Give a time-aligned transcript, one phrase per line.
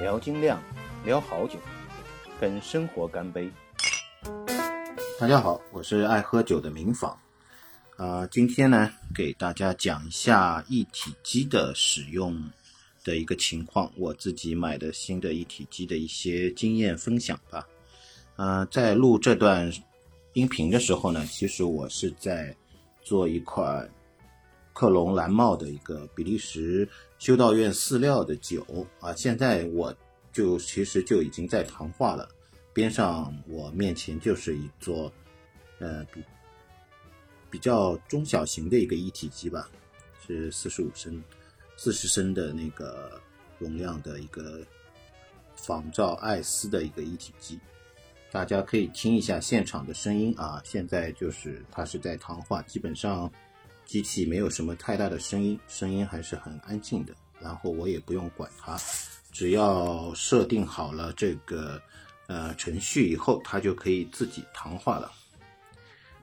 [0.00, 0.58] 聊精酿，
[1.04, 1.58] 聊好酒，
[2.40, 3.50] 跟生活干杯。
[5.18, 7.14] 大家好，我是爱喝酒的明坊。
[7.98, 12.42] 啊、今天呢，给大家讲一下一体机的使用
[13.04, 17.68] 的一个情况，我自己买的新的一体机的一些经验分享吧。
[18.36, 19.70] 呃，在录这段
[20.32, 22.56] 音频的时候呢，其实我是在
[23.02, 23.86] 做一款
[24.72, 26.88] 克隆蓝帽的一个比利时
[27.20, 28.66] 修道院饲料的酒
[28.98, 29.94] 啊，现在我
[30.32, 32.26] 就其实就已经在糖化了。
[32.72, 35.12] 边上我面前就是一座，
[35.80, 36.24] 呃比
[37.50, 39.68] 比较中小型的一个一体机吧，
[40.26, 41.22] 是四十五升、
[41.76, 43.20] 四十升的那个
[43.58, 44.62] 容量的一个
[45.54, 47.60] 仿照艾斯的一个一体机。
[48.32, 53.30] 大家可以听一下现场的声音啊，现在就是它是在糖化，基本上
[53.90, 57.12] 机器没有什么太大的声音，声音还是很安静的。
[57.40, 58.78] 然后我也不用管它，
[59.32, 61.82] 只要设定好了这个
[62.28, 65.10] 呃程序以后，它就可以自己糖化了。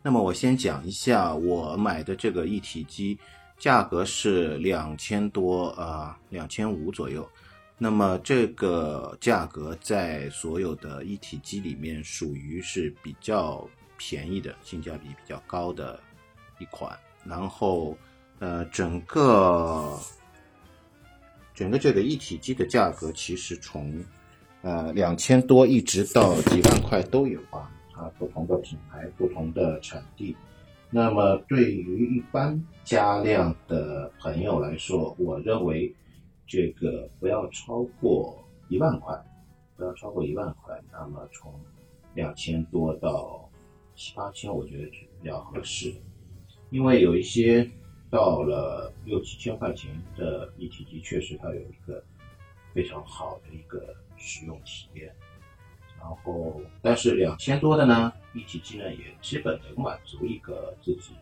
[0.02, 3.19] 那么我先讲一下我买的这个一体机，
[3.59, 7.30] 价格是两千多啊，两千五左右。
[7.77, 15.99] 那么这个价格在所有的一体机里面属于是比较便宜的，性价比比较高的
[16.59, 16.97] 一款。
[17.28, 17.97] 然后
[18.39, 19.97] 呃，整个
[21.53, 24.03] 整个这个一体机的价格其实从
[24.61, 30.36] 呃两千多一直到几万块都有啊，它不同的品牌、不同的产地。
[30.89, 35.94] 那么对于一般加量的朋友来说，我认为
[36.45, 39.14] 这个不要超过一万块，
[39.75, 40.80] 不要超过一万块。
[40.92, 41.53] 那么从
[42.14, 43.50] 两千多到
[43.95, 45.94] 七八千，我觉得是比较合适。
[46.70, 47.70] 因为有一些
[48.10, 52.04] 到了六七千块钱的一体机，确实它有一个
[52.73, 55.14] 非常好的一个使用体验。
[56.00, 61.14] 然后，但是两千多的呢，一体机呢也基本能满足一个自己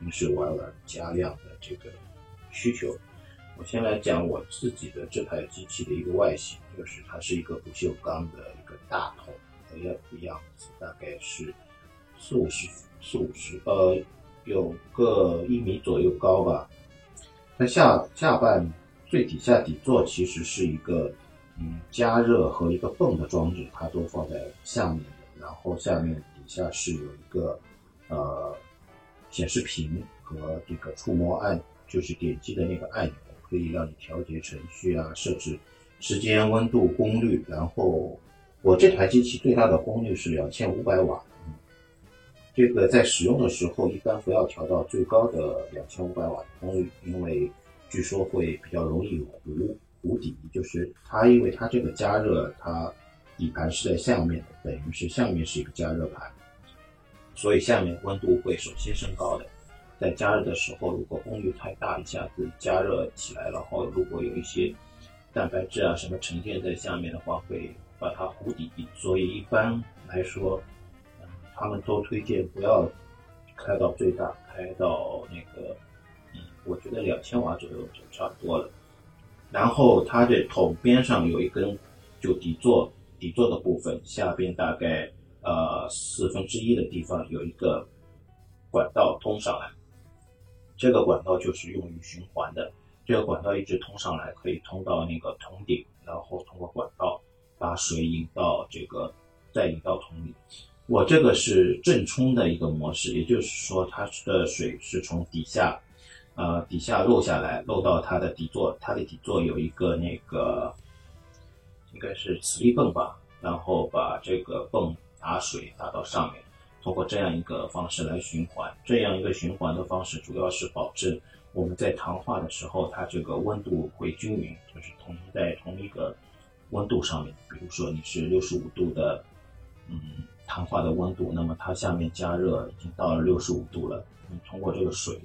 [0.00, 1.90] 平时玩玩加量的这个
[2.50, 2.94] 需求。
[3.56, 9.32] 我先来讲我自己的这台机器的一个外形，就是它是一个不锈钢的一个大桶
[9.70, 11.54] 的样样子，大概是
[12.18, 12.68] 四五十
[13.00, 13.96] 四五十呃
[14.44, 16.68] 有个一米左右高吧。
[17.56, 18.68] 它下下半
[19.06, 21.12] 最底下底座其实是一个
[21.58, 25.10] 嗯加热和一个泵的装置，它都放在下面的。
[25.40, 27.58] 然后下面底下是有一个
[28.08, 28.54] 呃
[29.30, 33.14] 显示屏和这个触摸按，就是点击的那个按钮，
[33.48, 35.58] 可以让你调节程序啊，设置
[36.00, 37.44] 时间、温度、功率。
[37.46, 38.18] 然后
[38.62, 41.22] 我这台机器最大的功率是两千五百瓦。
[42.54, 47.50] 这个在使用的时候，一般不要调到最高的两千五百瓦的功率，因为
[47.90, 50.36] 据说会比较容易糊糊底。
[50.52, 52.92] 就是它，因为它这个加热，它
[53.36, 56.30] 底盘是在下面的，等于是下面是一个加热盘，
[57.34, 59.44] 所以下面温度会首先升高的。
[59.98, 64.72] 在加热的时候，如果功率太大，一下子加热起来，然后如果有一些
[65.32, 68.70] 蛋白质啊什么沉淀在下面的话，会把它糊底。
[68.94, 70.62] 所以一般来说，
[71.54, 72.88] 他们都推荐不要
[73.56, 75.76] 开到最大，开到那个，
[76.34, 78.68] 嗯，我觉得两千瓦左右就差不多了。
[79.50, 81.78] 然后它这桶边上有一根，
[82.20, 85.08] 就底座底座的部分下边大概
[85.42, 87.86] 呃四分之一的地方有一个
[88.70, 89.70] 管道通上来，
[90.76, 92.72] 这个管道就是用于循环的。
[93.06, 97.20] 这个管道一直通上来，可以通到那个桶顶，然后通过管道
[97.58, 99.12] 把水引到这个，
[99.52, 100.34] 再引到桶里。
[100.86, 105.80] 我这个是正冲的一个模式，也就是说，它的水是从底下，
[106.34, 110.74] 呃，底下漏下来，漏到它的底座，它的底座有一个那个，
[111.94, 116.42] 应该是磁力泵吧，然后把这个泵打水打到上面，
[116.82, 118.70] 通过这样一个方式来循环。
[118.84, 121.18] 这样一个循环的方式，主要是保证
[121.54, 126.14] 我们在糖化的时候，它这个温度会均匀，就是同在同一个
[126.72, 127.34] 温度上面。
[127.48, 129.24] 比如说你是六十五度的，
[129.88, 129.98] 嗯。
[130.54, 134.04] 糖化的温度，那么它下面加热已经到了六十五度了。
[134.30, 135.18] 你通过这个水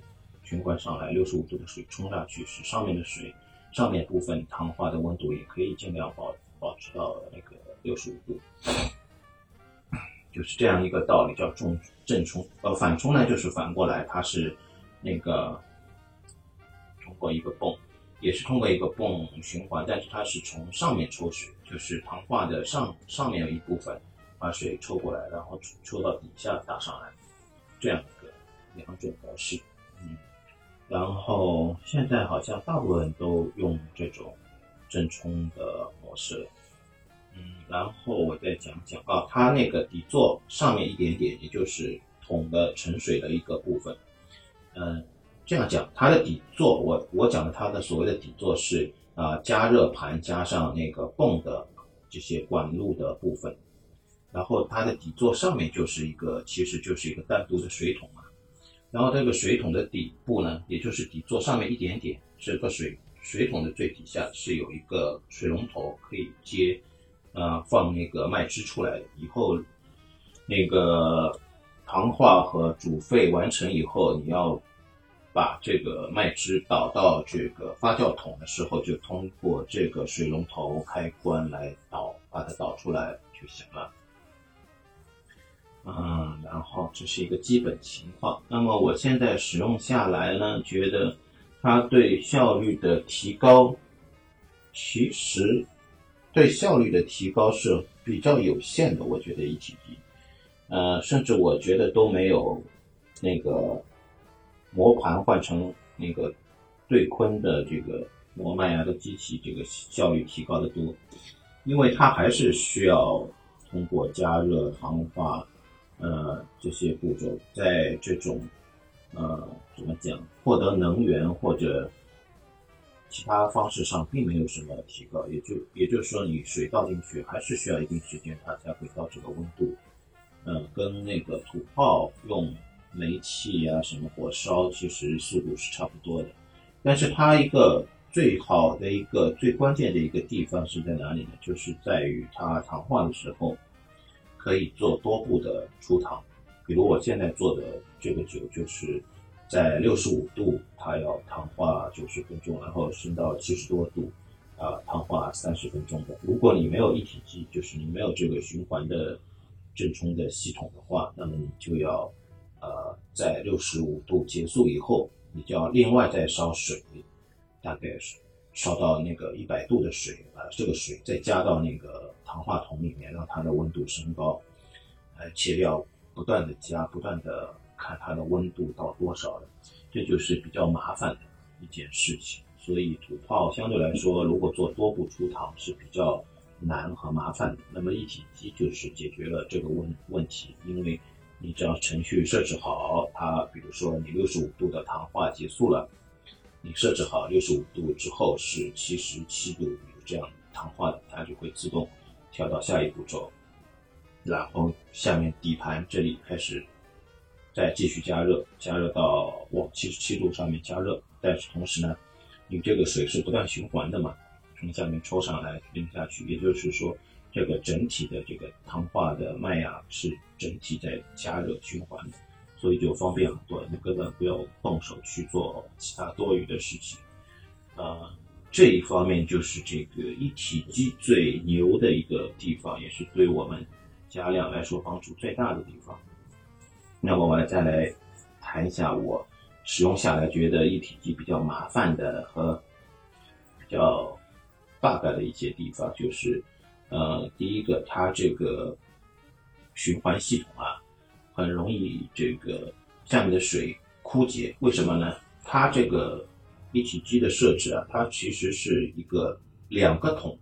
[0.43, 3.31] 循环上来，六十五度的水冲下去，使上面的水
[3.71, 8.39] 上面部分糖化的温度也可以尽量保保持到那个六十五度，
[10.33, 12.43] 就是这样一个道理，叫重正冲。
[12.61, 14.57] 呃，反冲呢，就是反过来，它是
[14.99, 15.61] 那个
[17.03, 17.77] 通过一个泵，
[18.19, 24.01] 也是通过一个泵循环，但是它是从上面抽水，就是糖化的上上面有一部分。
[24.39, 27.09] 把水抽过来，然后抽到底下打上来，
[27.80, 28.31] 这样一个
[28.75, 29.59] 两种模式，
[30.01, 30.18] 嗯，
[30.88, 34.33] 然后现在好像大部分都用这种
[34.88, 36.50] 正冲的模式了。
[37.36, 43.95] 嗯，然后我再讲讲啊，它那个底座上面一点点，也就是桶的盛水的一个部分。
[44.75, 45.06] 嗯，
[45.45, 51.68] 这样讲，它的底座，我我讲的它的所谓的底座是啊加热盘加上那个泵的
[52.09, 53.56] 这些管路的部分，
[54.31, 58.23] 然后它的底座上面就是一个，其实就是一个单独的水桶嘛。
[58.91, 66.79] 然后这个水桶的底部呢，也就是底座上面一点点，这个水水桶的最底下是有一个水龙头可以接。
[67.31, 69.55] 呃，放那个麦汁出来以后，
[70.47, 71.31] 那个
[71.85, 74.59] 糖化和煮沸完成以后，你要
[75.31, 83.91] 把这个麦汁倒到这个发酵桶的时候，就通过这个水龙头开关来倒，把它倒出来就行了。
[85.85, 88.41] 嗯，然后这是一个基本情况。
[88.47, 91.15] 那么我现在使用下来呢，觉得
[91.61, 93.75] 它对效率的提高，
[94.73, 95.65] 其实。
[96.31, 99.97] 对效率的提高是比较有限的，我觉得一体机，
[100.67, 102.61] 呃，甚至我觉得都没有
[103.19, 103.83] 那个
[104.71, 106.31] 磨盘换成那个
[106.87, 110.93] 对坤的这个磨麦芽的机器，这个效率提高的多，
[111.63, 113.27] 因为它还是需要
[113.71, 115.45] 通过加热、糖化，
[116.00, 118.42] 呃，这些步骤，在这种
[119.13, 119.48] 呃
[119.78, 121.90] 怎么讲，获得能源或者。
[123.12, 129.75] 其他方式上并没有什么提高，也就也就是说，你水倒进去还是需要一定时间，它才会到这个温度。
[130.46, 132.54] 嗯，跟那个土炮用
[132.92, 136.30] 煤气呀什么火烧，其实速度是差不多的。
[136.84, 141.31] 但是它一个最好的一个最关键的一个地方是在哪里呢？
[141.42, 143.57] 就是在于它糖化的时候
[144.39, 146.19] 可以做多步的出糖。
[146.65, 147.62] 比如我现在做的
[148.00, 149.03] 这个酒就是。
[149.51, 154.12] 在六十五度，它要糖化九十分钟，然后升到七十多度，
[154.56, 156.15] 啊，糖化三十分钟的。
[156.21, 159.19] 如果你没有一体机，就是你没有这个循环的
[159.74, 162.13] 正冲的系统的话，那么你就要，
[162.62, 166.80] 呃，在六十五度结束以后，你就要另外再烧水，
[167.59, 168.19] 大概是
[168.61, 174.41] 烧到那个一百度的水，把，这个水再加到那个糖化桶里面，让它的温度升高，
[175.17, 177.56] 而且要不断的加，不断的。
[177.81, 179.47] 看它的温度到多少了，
[179.89, 181.21] 这就是比较麻烦的
[181.61, 182.44] 一件事情。
[182.57, 186.21] 所以土炮相对来说，如果做多步出糖是比较
[186.59, 187.62] 难和麻烦的。
[187.71, 191.00] 那么一体机就是解决了这个问问题，因为
[191.39, 195.88] 你只要程序设置好，它比如说你六十五度的糖化结束了，
[196.61, 201.89] 你设置好六十五度之后是七十七度，比如这样糖化的，它就会自动
[202.31, 203.31] 跳到下一步骤，
[204.23, 206.65] 然后下面底盘这里开始。
[207.51, 211.97] 再继续加热，加热到往七十七度上面加热，但是同时呢，
[212.47, 214.15] 你这个水是不断循环的嘛，
[214.57, 216.95] 从下面抽上来淋下去，也就是说，
[217.33, 222.17] 这个整体的这个糖化的麦芽是整体在加热循环的，
[222.59, 227.00] 所以就方便很多，你根本不要动手去做其他多余的事情。
[227.75, 228.11] 呃，
[228.51, 233.65] 这一方面就是这个一体机最牛的一个地方，也是对我们
[234.09, 235.97] 加量来说帮助最大的地方。
[237.00, 237.89] 那么我来再来
[238.41, 239.25] 谈一下我
[239.63, 242.62] 使用下来觉得一体机比较麻烦的和
[243.57, 244.17] 比较
[244.81, 246.44] bug 的一些地方，就是
[246.89, 248.75] 呃，第一个它这个
[249.75, 250.81] 循环系统啊，
[251.39, 252.74] 很容易这个
[253.05, 254.55] 下面的水枯竭。
[254.60, 255.15] 为什么呢？
[255.43, 256.27] 它这个
[256.72, 260.38] 一体机的设置啊，它其实是一个两个桶，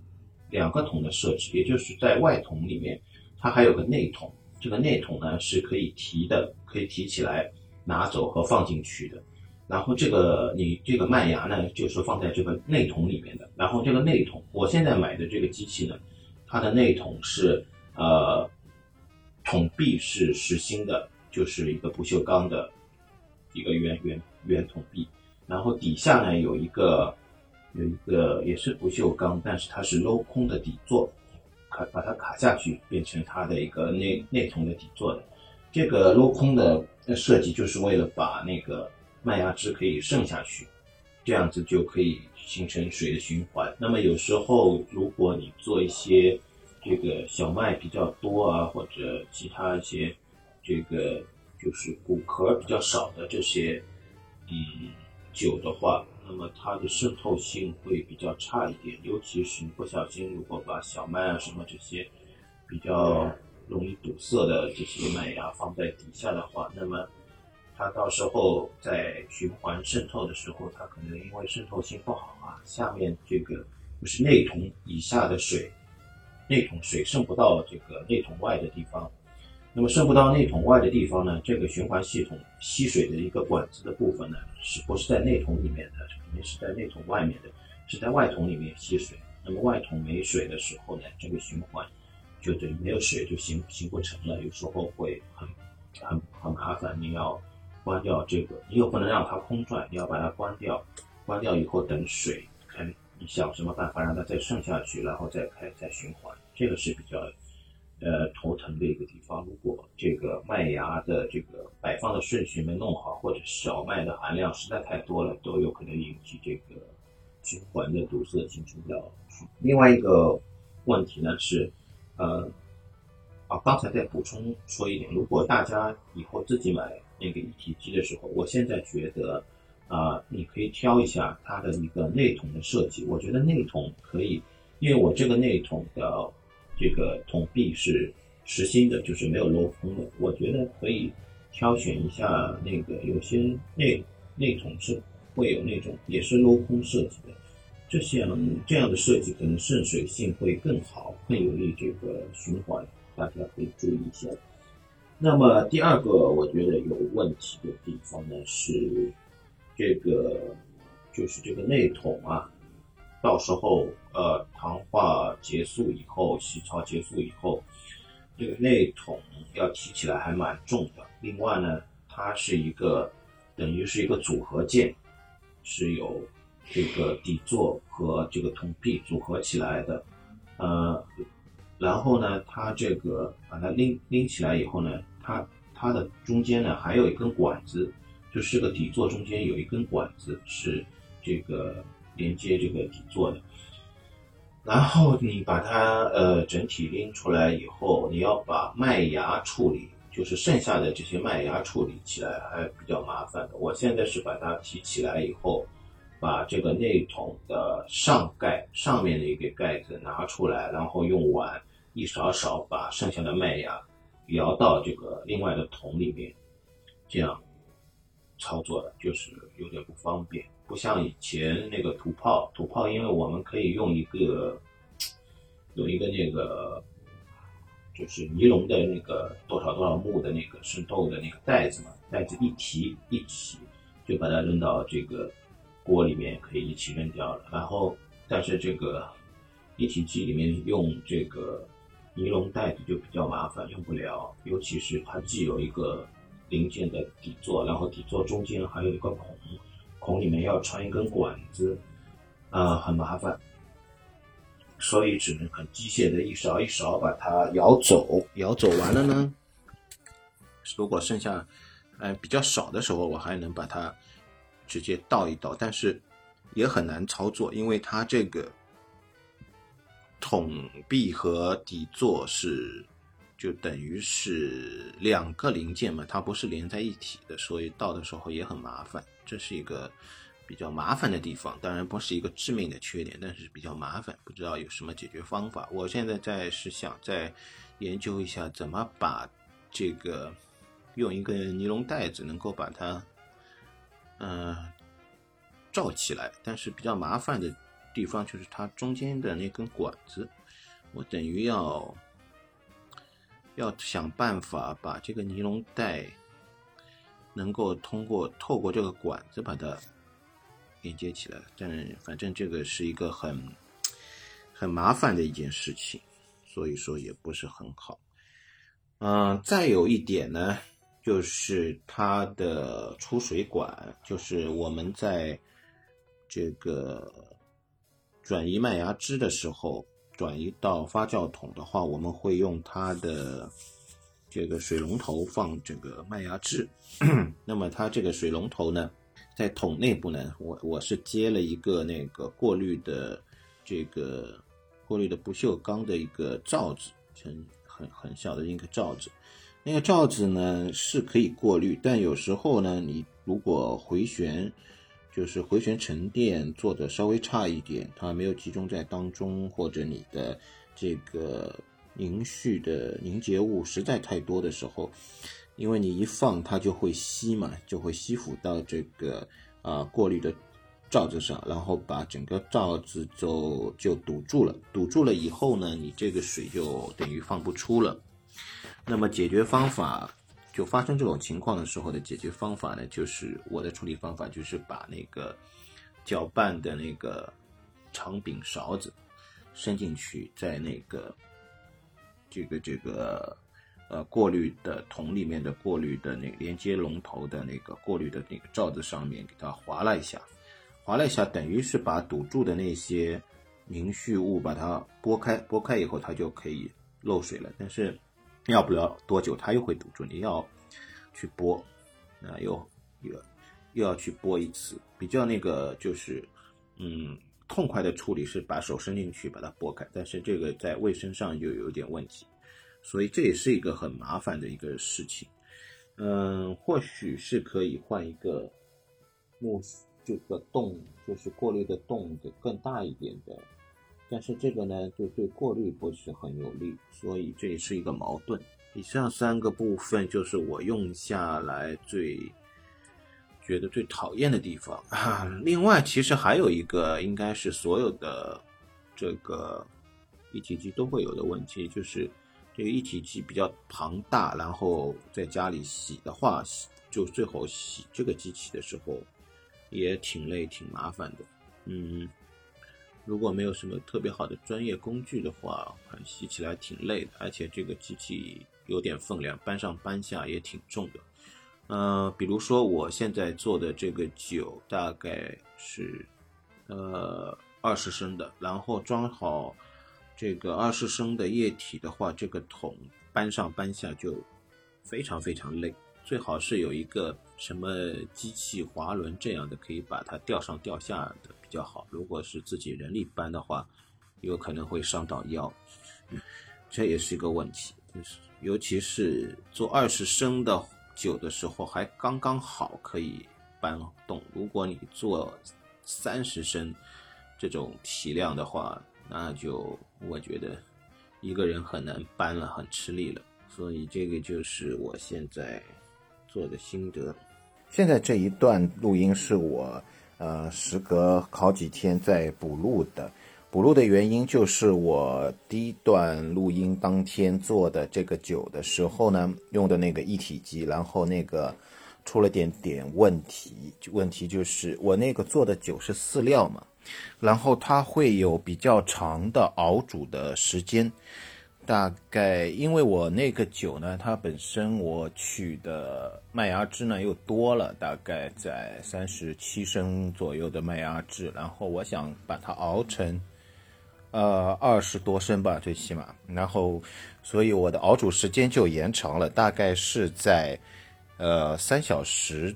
[0.49, 2.99] 两个桶的设置，也就是在外桶里面，
[3.39, 4.33] 它还有个内桶。
[4.59, 7.49] 这个内桶呢是可以提的，可以提起来
[7.85, 9.21] 拿走和放进去的。
[9.67, 13.47] 然后这个你这个麦芽呢，就是放在这个内桶里面的。
[13.55, 15.95] 然后这个内桶，我现在买的这个机器呢，
[16.47, 17.63] 它的内桶是
[17.95, 18.49] 呃
[19.47, 22.69] 桶壁是实心的，就是一个不锈钢的
[23.53, 25.07] 一个圆圆圆桶壁。
[25.47, 27.15] 然后底下呢有一个
[27.73, 31.09] 有一个也是不锈钢，但是它是镂空的底座。
[31.69, 35.23] 卡把它卡下去，变成它的一个内内桶的底座的，
[35.71, 36.83] 这个镂空的
[37.15, 38.89] 设计就是为了把那个
[39.21, 40.65] 麦芽汁可以渗下去，
[41.25, 43.71] 这样子就可以形成水的循环。
[43.77, 46.39] 那么有时候如果你做一些
[46.87, 50.15] 这个小麦比较多啊，或者其他一些
[50.63, 51.23] 这个
[51.59, 53.83] 就是骨壳比较少的这些
[54.49, 54.91] 嗯
[55.33, 56.05] 酒的话。
[56.29, 62.05] 那么它的渗透性会比较差一点，尤其是你不小心如果把小麦啊什么这些
[62.67, 63.31] 比较
[63.69, 67.07] 容易堵塞的这些麦芽放在底下的话，那么
[67.77, 73.65] 它到时候在循环渗透的时候，它可能因为渗透性不好啊，下面这个
[74.01, 75.71] 就是内桶以下的水
[76.47, 79.09] 内桶水渗不到这个内桶外的地方。
[79.73, 86.07] 那么渗不到内桶外的地方呢，这个循环系统吸水的一个管子的部分呢，是不是在内桶里面的？
[86.23, 87.49] 肯定是在内桶外面的，
[87.85, 89.17] 是在外桶里面吸水。
[89.45, 91.85] 那么外桶没水的时候呢，这个循环
[92.41, 95.47] 就等于没有水就行行不成了，有时候会很
[96.01, 96.97] 很很麻烦。
[96.99, 97.39] 你要
[97.83, 100.83] 关掉这个，你又不能让它空转，你要把它关掉。
[101.25, 102.47] 关掉以后等水，
[103.19, 106.35] 你想什么办法让它再渗下去，然后再开再循环？
[106.53, 107.19] 这个是比较。
[107.99, 116.79] 呃，头疼的一个地方，如果这个麦芽的这个摆放的顺序没弄好，或者小麦的含量实在太多了，都有可能引起这个
[117.41, 119.03] 循环的堵塞，形成掉。
[119.57, 120.39] 另外一个
[120.85, 121.71] 问题呢是，
[122.17, 122.47] 呃，
[123.47, 129.43] 啊，刚才再补充说一点，如果大家以后自己买那个一体机的时候，我现在觉得
[129.87, 134.41] 啊，你可以挑一下它的一个内桶的设计，我觉得内桶可以，
[134.79, 136.29] 因为我这个内桶的。
[136.79, 138.13] 这个桶壁是
[138.45, 140.03] 实心的，就是没有镂空的。
[140.19, 141.11] 我觉得可以
[141.51, 144.03] 挑选一下那个，有些内
[144.35, 145.01] 内桶是
[145.33, 147.33] 会有那种也是镂空设计的，
[147.89, 154.27] 这像这样的设计可能渗水性会更好，更有利这个循环，大家可以注意一下。
[155.17, 159.11] 那么第二个我觉得有问题的地方呢是
[159.77, 160.41] 这个，
[161.13, 162.49] 就是这个内桶啊。
[163.21, 167.63] 到时候，呃，糖化结束以后，洗槽结束以后，
[168.37, 169.19] 这个内桶
[169.53, 171.03] 要提起来还蛮重的。
[171.21, 173.11] 另外呢，它是一个
[173.55, 174.93] 等于是一个组合件，
[175.63, 176.21] 是有
[176.69, 180.03] 这个底座和这个桶壁组合起来的。
[180.57, 181.03] 呃，
[181.79, 187.91] 然后呢，它这个把它拎拎起来以后呢，它它的中间呢还有一根管子，
[188.37, 190.85] 就是个底座中间有一根管子是
[191.23, 191.83] 这个。
[192.19, 193.39] 连接这个底座的，
[194.63, 203.57] 然后你把它呃整体拎出来以后，你要把麦芽处理，就是剩下的这些麦芽处理起来还比较麻烦的。
[203.57, 205.63] 我现在是把它提起来以后，
[206.19, 211.61] 把这个内桶的上盖上面的一个盖子拿出来，然后用碗
[211.93, 213.79] 一勺勺把剩下的麦芽
[214.25, 216.33] 舀到这个另外的桶里面，
[217.07, 217.39] 这样
[218.37, 220.45] 操作的就是有点不方便。
[220.67, 224.59] 不像以前那个土炮，土炮因为我们可以用一个
[225.75, 226.83] 有一个那个
[227.95, 233.57] 就是尼龙的那个多少多少目的那个渗透的那个袋子嘛，袋子一提一起
[234.05, 235.31] 就把它扔到这个
[235.83, 237.45] 锅里面，可以一起扔掉了。
[237.51, 237.95] 然后
[238.27, 239.07] 但是这个
[239.77, 241.65] 一体机里面用这个
[242.13, 246.05] 尼龙袋子就比较麻烦，用不了，尤其是它既有一个
[246.49, 249.27] 零件的底座，然后底座中间还有一个孔。
[249.99, 251.77] 孔里面要穿一根管子，
[252.49, 253.37] 啊，很麻烦，
[254.79, 258.25] 所以只能很机械的一勺一勺把它舀走。
[258.35, 259.33] 舀走完了呢，
[260.77, 261.45] 如果剩下，
[261.99, 263.93] 呃，比较少的时候，我还能把它
[264.65, 265.99] 直接倒一倒，但是
[266.53, 268.49] 也很难操作，因为它这个
[270.21, 272.85] 桶壁和底座是
[273.37, 279.03] 就等于是两个零件嘛，它不是连在一起的，所以倒的时候也很麻烦。
[279.25, 279.91] 这是一个
[280.47, 285.69] 比较麻烦的地方，当然不是一个致命的缺点，但是比较麻烦，不知道有什么解决方法。
[285.71, 287.31] 我现在在是想再
[287.79, 289.29] 研究一下怎么把
[289.69, 290.33] 这个
[290.95, 293.03] 用一个尼龙袋子能够把它
[294.17, 294.55] 嗯
[295.71, 297.55] 罩起来，但是比较麻烦的
[297.93, 300.27] 地方就是它中间的那根管子，
[300.91, 301.93] 我等于要
[303.57, 306.09] 要想办法把这个尼龙带。
[307.33, 309.77] 能够通过透过这个管子把它
[310.81, 313.39] 连接起来，但反正这个是一个很
[314.51, 316.01] 很麻烦的一件事情，
[316.43, 317.99] 所以说也不是很好。
[318.97, 320.57] 嗯，再有一点呢，
[321.03, 325.39] 就是它的出水管，就是我们在
[326.27, 327.13] 这个
[328.23, 329.85] 转移麦芽汁的时候，
[330.17, 333.49] 转移到发酵桶的话，我们会用它的。
[334.29, 336.67] 这个水龙头放这个麦芽汁，
[337.45, 338.91] 那么它这个水龙头呢，
[339.37, 343.19] 在桶内部呢，我我是接了一个那个过滤的
[343.63, 344.37] 这个
[344.85, 346.91] 过滤的不锈钢的一个罩子，
[347.23, 349.09] 很很很小的一个罩子。
[349.63, 354.51] 那个罩子呢是可以过滤，但有时候呢，你如果回旋
[355.17, 360.39] 就是回旋沉淀做的稍微差一点，它没有集中在当中，或者你的
[360.75, 361.59] 这个。
[361.99, 364.91] 凝絮的凝结物实在太多的时候，
[365.55, 369.27] 因为你一放它就会吸嘛，就会吸附到这个
[369.63, 370.31] 啊过滤的
[370.91, 374.55] 罩子上，然后把整个罩子就就堵住了。
[374.71, 377.99] 堵住了以后呢，你这个水就等于放不出了。
[378.85, 380.15] 那么解决方法，
[380.57, 385.37] 就发生这种情况的时候的解决方法呢，就是我的处理方法就是把那个
[386.03, 387.31] 搅拌的那个
[387.93, 388.91] 长柄勺子
[389.53, 391.15] 伸进去，在那个
[392.27, 393.37] 这个这个
[393.87, 400.19] 呃过滤的桶里面的过滤的那个连接龙头的那个过滤的那个罩子上面给它划了一下。
[400.83, 403.21] 划了一下，等于是把堵住的那些
[403.67, 406.67] 凝絮物把它拨开，拨开以后它就可以
[407.01, 407.51] 漏水了。
[407.59, 407.95] 但是
[408.51, 410.45] 要不了多久，它又会堵住，你要
[411.13, 411.55] 去拨，
[412.21, 412.53] 啊，又
[413.01, 413.13] 又
[413.73, 414.79] 又要去拨一次。
[414.97, 416.27] 比较那个就是，
[416.77, 422.25] 嗯，痛快的处理是把手伸进去把它拨开，但是这个在卫生上就有点问题，
[422.81, 425.27] 所以这也是一个很麻烦的一个事情。
[425.97, 428.51] 嗯，或许是可以换一个
[429.39, 429.61] 木。
[430.07, 433.37] 这个洞就是过滤的洞得更大一点的，
[434.09, 438.41] 但是这个呢就对过滤不是很有利，所以这也是一个矛盾。
[438.73, 442.19] 以上三个部分就是我用下来最
[443.41, 445.25] 觉得最讨厌的地方啊。
[445.43, 448.39] 另外，其实还有一个应该是所有的
[448.95, 449.65] 这个
[450.31, 452.09] 一体机都会有的问题，就是
[452.55, 458.97] 这个一体机比较庞大，然后在家里洗的话，洗就最后洗这个机器的时候。
[459.69, 461.25] 也挺累、挺麻烦的，
[461.65, 462.07] 嗯，
[463.07, 465.73] 如果没有什么特别好的专业工具的话，
[466.03, 470.99] 洗起来挺累的，而且这个机器有点分量，搬上搬下也挺重的。
[471.67, 476.05] 呃，比如说我现在做的这个酒大概是
[476.67, 479.55] 呃二十升的，然后装好
[480.15, 482.75] 这个二十升的液体的话，这个桶
[483.13, 484.21] 搬上搬下就
[484.83, 485.73] 非常非常累。
[486.07, 487.69] 最好是有一个什么
[488.13, 491.85] 机器滑轮这样的，可以把它吊上吊下的比较好。
[491.89, 493.67] 如果是自己人力搬的话，
[494.21, 495.51] 有可能会伤到腰，
[496.71, 497.73] 这也是一个问题。
[497.93, 503.27] 就是尤其是做二十升的酒的时候，还刚刚好可以
[503.59, 503.77] 搬
[504.07, 504.23] 动。
[504.33, 505.37] 如果你做
[505.83, 506.73] 三十升
[507.37, 509.77] 这种体量的话，那就
[510.07, 510.57] 我觉得
[511.19, 513.21] 一个人很难搬了，很吃力了。
[513.49, 515.61] 所以这个就是我现在。
[516.37, 517.15] 做的心得。
[517.71, 519.83] 现在这一段录音是我，
[520.19, 523.11] 呃，时隔好几天在补录的。
[523.49, 531.55] 补录的原因就是我第一段录音当天做的这个酒的时候呢，用的那个一体机，然后那个
[532.05, 533.73] 出了点点问题。
[533.91, 536.61] 问题就是我那个做的酒是饲料嘛，
[537.19, 540.91] 然后它会有比较长的熬煮的时间。
[541.67, 553.19] 大概因为我那个酒呢，它本身我取的麦芽汁呢又多了，大概在三十七升左右的麦芽汁，然后我想把它熬成，
[554.11, 556.81] 呃二十多升吧，最起码，然后
[557.21, 560.57] 所以我的熬煮时间就延长了，大概是在
[561.17, 562.55] 呃三小时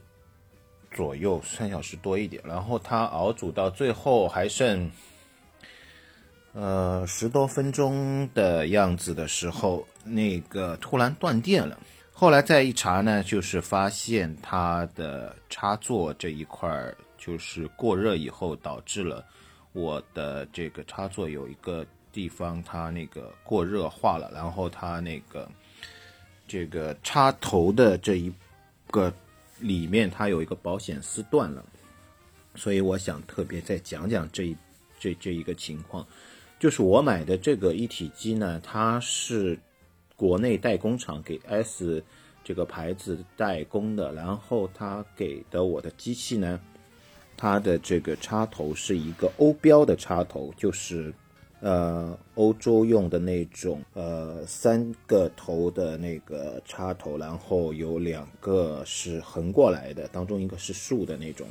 [0.89, 4.89] 左右，三小时多一点，然后它熬煮到最后还剩。
[6.53, 11.79] 呃，十多分钟的样子的时候，那个突然断电了。
[12.11, 19.25] 后来再一查呢，就是发现它的插座这一块儿就是过热以后导致了
[19.71, 25.49] 我的这个插座有一个地方它那个过热化了，然后它那个
[26.47, 28.31] 这个插头的这一
[28.87, 29.11] 个
[29.59, 31.63] 里面它有一个保险丝断了，
[32.55, 34.53] 所以我想特别再讲讲这
[34.99, 36.05] 这这一个情况。
[36.61, 39.57] 就是我买的这个一体机呢，它是
[40.15, 42.03] 国内代工厂给 S
[42.43, 46.59] 这个牌子代工的，然后他给的我的机器呢，
[47.35, 51.11] 它的这个插头是一个欧标的插头，就是
[51.61, 61.47] 呃欧洲用的那种呃三个头的那个插头，然后有两个是横过来的，当中一个是竖的那种。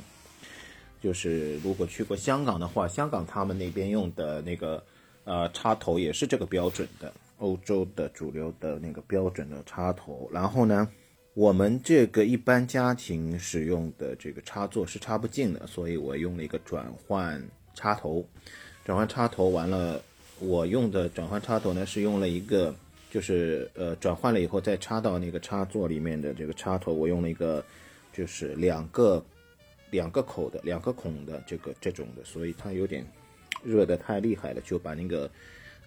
[1.01, 4.81] 就是如果去过香港的话，香港他们那边用的那个。
[5.23, 10.27] 呃，插头也是这个标准的，欧洲的主流的那个标准的插头。
[10.33, 10.87] 然后呢，
[11.35, 17.39] 我们这个一般家庭使用的这个插座是插不进的，所以我用了一个转换
[17.75, 18.27] 插头。
[18.83, 20.01] 转换插头完了，
[20.39, 22.73] 我用的转换插头呢是用了一个，
[23.11, 27.63] 就是呃转换了以后再插到那个插座里面的这个插头，我用了一个
[28.11, 29.23] 就是两个
[29.91, 33.05] 两个口的两个孔的这个这种的，所以它有点。
[33.63, 35.29] 热的太厉害了，就把那个，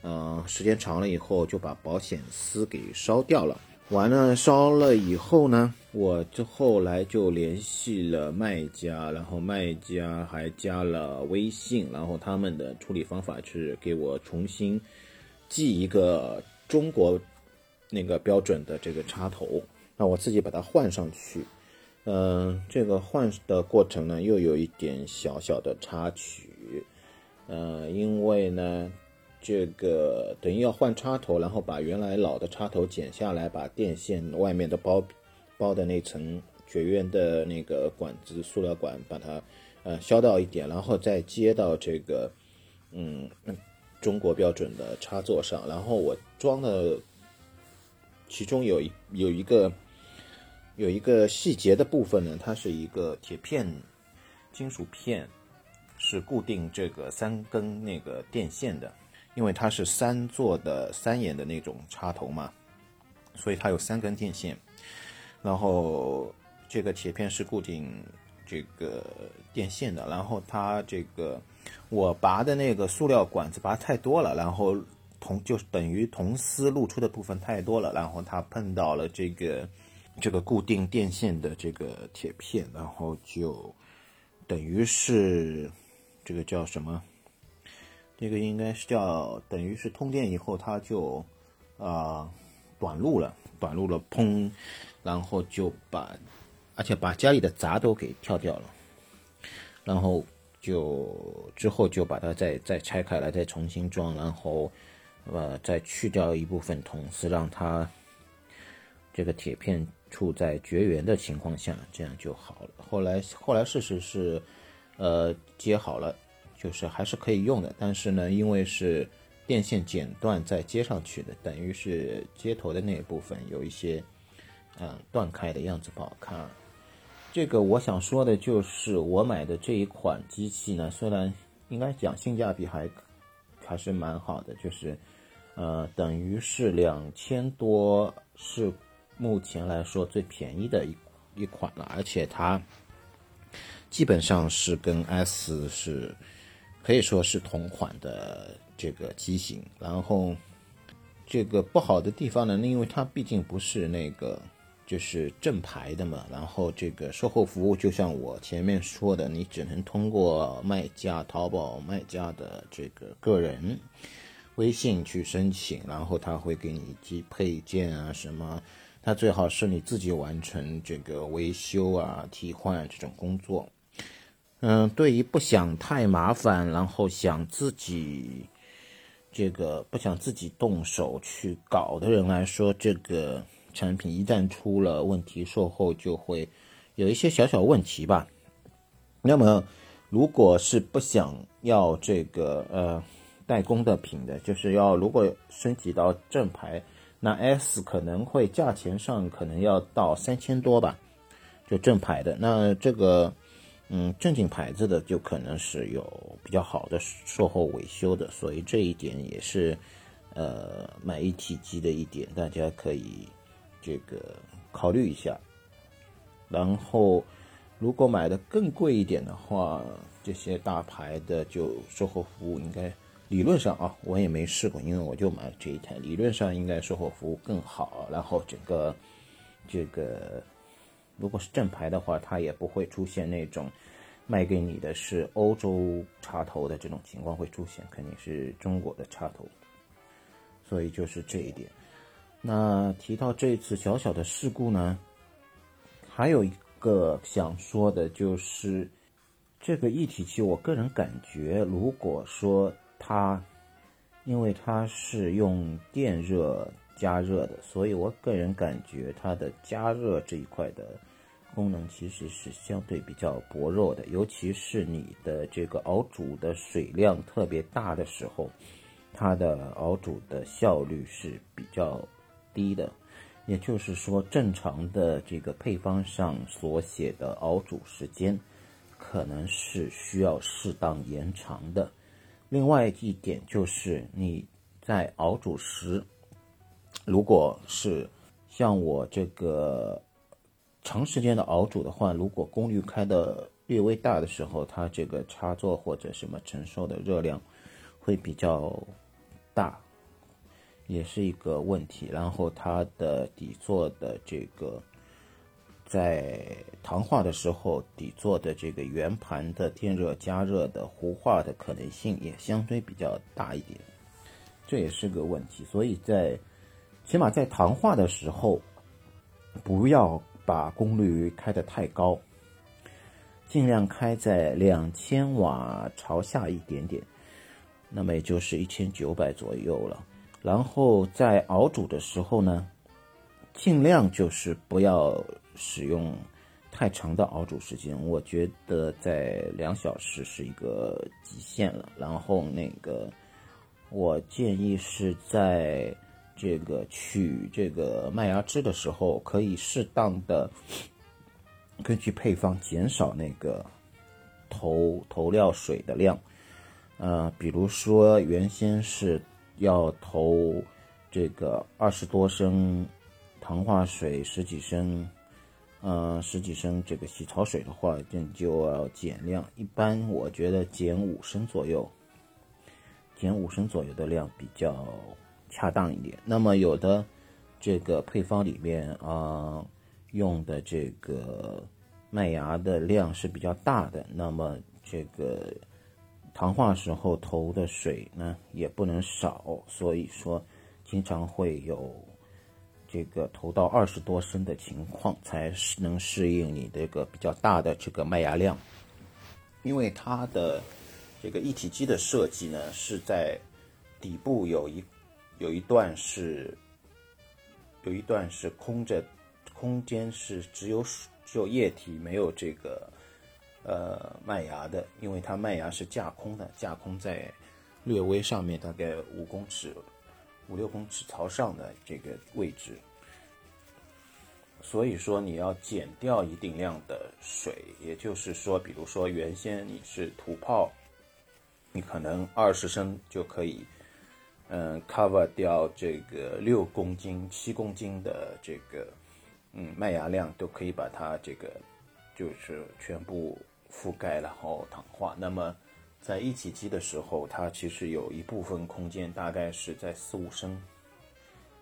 [0.02, 3.60] 呃，时间长了以后就把保险丝给烧掉了。
[3.90, 14.80] 完了烧了以后呢，我就后来就联系了卖家，然后卖家还加了微信，然后他们的处理方法是给我重新
[15.50, 17.20] 寄一个中国
[17.90, 19.62] 那个标准的这个插头，
[19.98, 21.44] 让我自己把它换上去。
[22.06, 26.48] 嗯，这个换的过程呢，又有一点小小的插曲，
[27.46, 28.92] 呃，因为呢。
[29.46, 35.04] 这个等于要换插头，然后把原来老的插头剪下来，把电线外面的包
[35.58, 39.42] 包的那层绝缘的那个管子、塑料管，把它
[39.82, 42.32] 呃削到一点，然后再接到这个
[42.92, 43.28] 嗯
[44.00, 45.68] 中国标准的插座上。
[45.68, 46.98] 然后我装的
[48.30, 49.70] 其中有一有一个
[50.76, 53.70] 有一个细节的部分呢，它是一个铁片
[54.54, 55.28] 金属片，
[55.98, 58.92] 是固定这个三根那个电线的。
[59.36, 62.52] 因为它是三座的三眼的那种插头嘛，
[63.34, 64.56] 所以它有三根电线，
[65.42, 66.32] 然后
[66.68, 67.92] 这个铁片是固定
[68.46, 69.04] 这个
[69.52, 71.42] 电线的，然后它这个
[71.88, 74.80] 我拔的那个塑料管子拔太多了，然后
[75.18, 79.68] 铜就等于铜丝露出的部分太多了，然后它碰到了这个
[80.20, 83.74] 这个固定电线的这个铁片，然后就
[84.46, 85.68] 等于是
[86.24, 87.02] 这个叫什么？
[88.16, 91.24] 这个应该是叫等于是通电以后，它就
[91.78, 92.30] 啊
[92.78, 94.50] 短路了，短路了，砰，
[95.02, 96.16] 然后就把，
[96.76, 98.70] 而且把家里的闸都给跳掉了，
[99.82, 100.24] 然后
[100.60, 101.14] 就
[101.56, 104.70] 之后就把它再再拆开来，再重新装，然后
[105.30, 107.88] 呃再去掉一部分铜丝，让它
[109.12, 112.70] 这个铁片处在绝缘的情况下，这样就好了。
[112.78, 114.40] 后来后来事实是
[114.96, 116.14] 呃接好了。
[116.56, 119.06] 就是还是可以用的，但是呢，因为是
[119.46, 124.02] 电线剪断再接上去的，等于是接头的那一部分有一些，
[124.80, 126.48] 嗯，断开的样子不好看。
[127.34, 131.30] 这个我想说的就是，我买的这一款机器呢，虽然
[131.68, 132.88] 应该讲性价比还
[133.62, 134.96] 还是蛮好的，就是，
[135.56, 138.72] 呃，等于是两千多是
[139.18, 140.96] 目前来说最便宜的一
[141.42, 142.58] 一款了，而且它
[143.94, 146.12] 基本上是跟 S 是。
[146.82, 150.36] 可以说是同款的这个机型，然后
[151.24, 154.38] 这个不好的地方呢，因为它毕竟不是那个
[154.86, 163.80] 就是正牌的嘛，然后这个售后服务就像我前面说的，你只能通过卖家淘宝卖家的这个个人
[164.56, 168.62] 微信去申请，然后他会给你寄配件啊什么，
[169.02, 173.66] 他最好是你自己完成这个维修啊替换这种工作。
[174.66, 178.46] 嗯，对于不想太麻烦，然后想自己
[179.30, 186.48] 这个不想自己动手去搞的人来说，这个产品一旦出了问题，售后就会
[186.94, 188.26] 有一些小小问题吧。
[189.20, 189.62] 那么，
[190.08, 193.02] 如果是不想要这个呃
[193.46, 196.82] 代工的品的，就是要如果升级到正牌，
[197.20, 200.96] 那 S 可能会价钱上可能要到三千多吧，
[201.68, 202.34] 就正牌的。
[202.40, 203.30] 那这个。
[203.90, 206.02] 嗯，正经牌子的就可能是有
[206.42, 209.76] 比较好的售后维修的，所以这一点也是，
[210.32, 213.28] 呃，买一体机的一点，大家可以
[213.82, 214.34] 这个
[214.72, 215.38] 考虑一下。
[216.48, 217.22] 然后，
[217.78, 219.82] 如果买的更贵一点的话，
[220.22, 222.90] 这些大牌的就售后服务应该
[223.28, 228.96] 理论上啊，我也没试过，因为我就买这一台，理论上应该售后服务更好，然后整个
[229.68, 230.42] 这个。
[231.16, 233.70] 如果是正牌的话，它也不会出现那种
[234.26, 239.46] 卖给你的是欧洲插头的这种情况会出现，肯定是中国的插头。
[240.64, 241.70] 所以就是这一点。
[242.40, 244.98] 那提到这次小小的事故呢，
[246.08, 248.90] 还有一个想说的就是
[249.60, 253.42] 这个一体机，我个人感觉，如果说它
[254.24, 256.68] 因为它是用电热。
[256.96, 260.96] 加热的，所以我个人感觉它的加热这一块的
[261.54, 268.50] 功能其实是相对比较薄弱的，尤其是你的这个熬煮的水量特别大的时候，
[269.12, 272.00] 它的熬煮的效率是比较
[272.52, 272.92] 低的。
[273.46, 278.38] 也就是说，正常的这个配方上所写的熬煮时间，
[278.96, 281.90] 可能是需要适当延长的。
[282.48, 284.44] 另外一点就是你
[284.80, 286.02] 在熬煮时。
[287.04, 288.08] 如果是
[288.48, 290.00] 像我这个
[290.82, 297.40] 长时间的熬煮的话，如果功率开的略微大的时候，它这个插座或者什么承受的热量
[298.00, 298.82] 会比较
[299.52, 299.78] 大，
[300.86, 302.08] 也是一个问题。
[302.10, 304.82] 然后它的底座的这个
[305.84, 313.78] 在糖化的时候，底座的这个圆盘的电热加热的糊化的可能性也相对比较大一点，
[314.66, 315.64] 这也是个问题。
[315.64, 316.38] 所以在
[317.04, 318.60] 起码在糖化的时候，
[319.62, 322.18] 不要把功率开得太高。
[323.46, 327.00] 尽量开在两千瓦朝下一点点，
[327.90, 330.02] 那么也就是一千九百左右了。
[330.42, 332.66] 然后在熬煮的时候呢，
[333.52, 335.22] 尽量就是不要
[335.54, 336.16] 使用
[336.72, 341.90] 太长的熬煮时间，我觉得在两小时是一个极限了。
[341.96, 343.08] 然后那个，
[343.90, 345.94] 我建议是在
[346.36, 350.50] 这个取这个麦芽汁的时候，可以适当的。
[351.82, 353.66] 根据配方减少那个
[354.48, 356.16] 投投料水的量，
[356.98, 359.20] 呃，比如说原先是
[359.58, 360.62] 要投
[361.10, 362.86] 这个二十多升
[363.40, 365.10] 糖化水，十几升，
[365.80, 369.44] 呃，十几升这个洗槽水的话，这就要减量。
[369.56, 371.90] 一般我觉得减五升左右，
[373.16, 374.86] 减五升左右的量比较
[375.54, 376.18] 恰当一点。
[376.24, 377.04] 那么有的
[377.60, 379.64] 这个配方里面啊。
[380.14, 381.60] 用的这个
[382.08, 385.52] 麦芽的量是比较大的，那么这个
[386.32, 390.40] 糖化时候投的水呢也不能少，所以说
[390.84, 391.92] 经常会有
[392.86, 398.56] 这个投到二十多升的情况，才能适应你这个比较大的这个麦芽量。
[399.64, 400.62] 因为它的
[401.20, 403.36] 这个一体机的设计呢是在
[404.00, 404.80] 底部有一
[405.38, 406.56] 有一段是
[407.82, 409.02] 有一段是空着。
[409.56, 412.90] 空间是只有水，只有液体，没有这个
[413.62, 417.32] 呃麦芽的，因为它麦芽是架空的，架空在
[417.84, 419.74] 略微上面，大概五公尺、
[420.48, 422.76] 五六公尺朝上的这个位置。
[424.60, 430.70] 所以说你要减掉一定量的水，也就是说，比如说原先你是土泡，
[431.70, 433.64] 你可能二十升就可以，
[434.48, 438.86] 嗯，cover 掉这个六公斤、七公斤的这个。
[439.56, 441.48] 嗯，麦芽量都可以把它这个
[442.16, 443.38] 就是全部
[443.70, 445.14] 覆盖，然后糖化。
[445.16, 445.54] 那么
[446.00, 450.60] 在一体机的时候，它其实有一部分空间，大概是在四五升、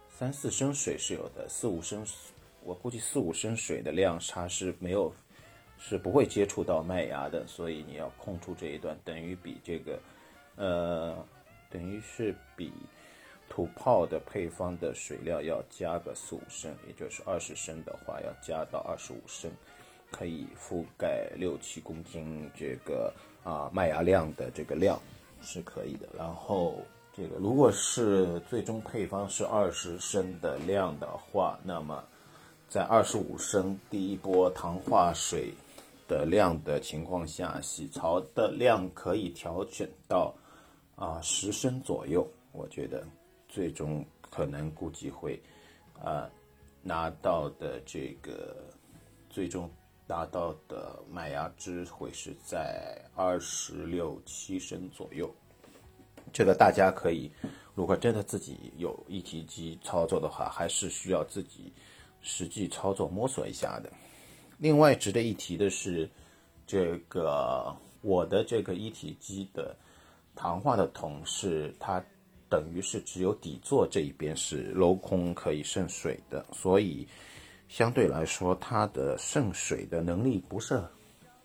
[0.09, 1.47] 三四升水是有的。
[1.51, 2.03] 四五升，
[2.65, 5.13] 我估计四五升水的量，它是没有
[5.79, 10.01] 是不会接触到麦芽的，所以你要空出这一段，等于比这个
[10.57, 11.27] 呃，
[11.73, 12.71] 等于是比。
[13.49, 19.51] 土泡的配方的水量要加个四五升，也就是二十升的话要加到二十五升，
[20.11, 23.13] 可以覆盖六七公斤这个
[23.45, 24.99] 啊麦芽量的这个量
[25.43, 26.09] 是可以的。
[26.17, 26.79] 然后
[27.13, 32.03] 这个如果是最终配方是二十升的量的话，那么
[32.71, 35.53] 在二十五升第一波糖化水
[36.09, 40.35] 的量的情况下，洗槽的量可以调整到
[40.97, 43.07] 啊十升左右，我觉得。
[43.55, 45.39] 最终可能估计会，
[46.03, 46.27] 呃，
[46.81, 48.65] 拿到的这个
[49.29, 49.71] 最终
[50.07, 55.31] 拿到的麦芽汁会是在二十六七升左右。
[56.33, 57.31] 这个大家可以，
[57.75, 61.71] 如果真的自己有一体机操作的话，还是需要自己
[62.23, 63.93] 实际操作摸索一下的。
[64.57, 66.09] 另外值得一提的是，
[66.67, 69.77] 这个我的这个一体机的
[70.35, 72.03] 糖化的桶是它。
[72.49, 77.09] 等于是只有底座这一边是镂空可以渗水的，所以
[77.67, 80.79] 相对来说它的渗水的能力不是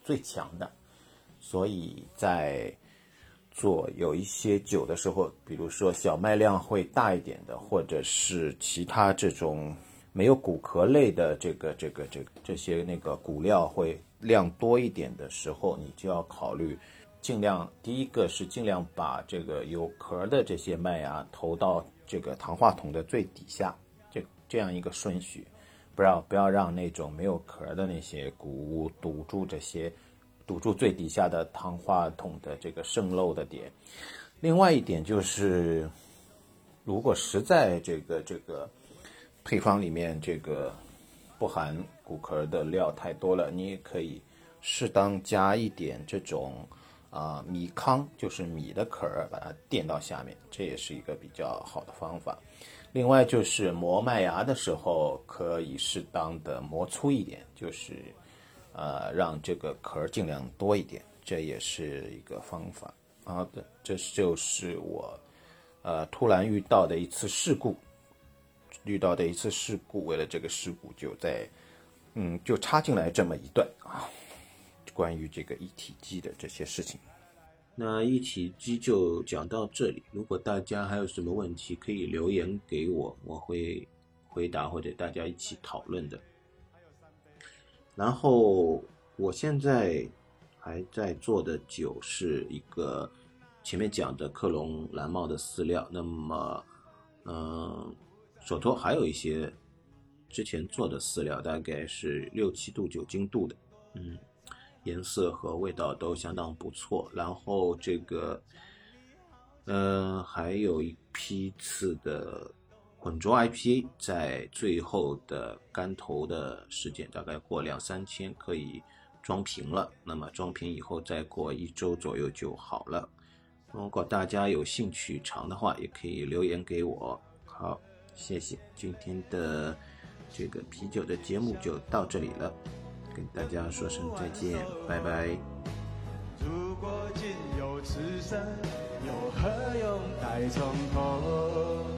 [0.04, 0.69] 最强的。
[1.39, 2.69] 所以在
[3.52, 9.73] 做有一些酒的时候，比如说小麦量会大一点的，或者是其他这种
[10.12, 16.78] 没有骨壳类的这个这个这这些那个骨料会量多一点的时候，你就要考虑。
[17.19, 23.75] 尽量第一个是尽量把这个有壳的这些麦芽投到这个糖化桶的最底下，
[24.10, 25.45] 这这样一个顺序，
[25.93, 29.91] 不要不要让那种没有壳的那些谷物堵住这些，
[30.45, 33.69] 堵住最底下的糖化桶的这个渗漏的点。
[34.39, 35.89] 另外一点就是，
[36.86, 38.69] 如果实在这个这个
[39.43, 40.73] 配方里面这个
[41.38, 44.21] 不含谷壳的料太多了，你也可以
[44.62, 46.65] 适当加一点这种。
[47.09, 52.37] 啊，米糠就是米的壳儿，把它垫到下面，这也是一个比较好的方法。
[52.91, 57.93] 另外就是磨麦芽的时候，可以适当的磨粗一点，就是
[58.73, 62.93] 呃让这个壳儿尽量多一点，这也是一个方法。
[63.23, 65.19] 好的，这就是我
[65.81, 67.75] 呃突然遇到的一次事故，
[68.83, 71.47] 遇到的一次事故，为了这个事故就在
[72.15, 74.09] 嗯就插进来这么一段啊，
[74.97, 76.99] 关于这个一体机的这些事情。
[77.75, 83.88] 那一体机就讲到这里，如果大家还有什么问题，可以留言给我，我会
[84.27, 86.19] 回答或者大家一起讨论的。
[87.93, 88.83] 然后
[89.15, 90.10] 我现在
[90.57, 93.07] 还在做的酒是一个
[93.63, 96.65] 前面讲的克隆蓝帽的饲料，那么
[97.25, 97.95] 嗯，
[98.41, 99.53] 手头还有一些
[100.27, 103.55] 之前做的饲料，大概是六七度酒精度的，
[103.93, 104.17] 嗯。
[104.88, 108.41] 颜色和味道都相当不错，然后这个，
[109.65, 112.50] 呃，还有一批次的
[112.97, 118.82] 混浊 IPA，在最后的干头的时间，大概过两三天可以
[119.21, 119.91] 装瓶了。
[120.06, 123.08] 那么装瓶以后，再过一周左右就好了。
[123.73, 127.21] 如果大家有兴趣尝的话，也可以留言给我。
[127.43, 127.80] 好，
[128.15, 129.78] 谢谢，今天的
[130.32, 132.54] 这个啤酒的节目就到这里了。
[133.17, 135.30] 跟大家说声再见，拜拜。
[136.39, 138.39] 如果仅有此生，
[139.08, 139.49] 又何
[139.80, 140.62] 用待从
[140.93, 141.96] 头？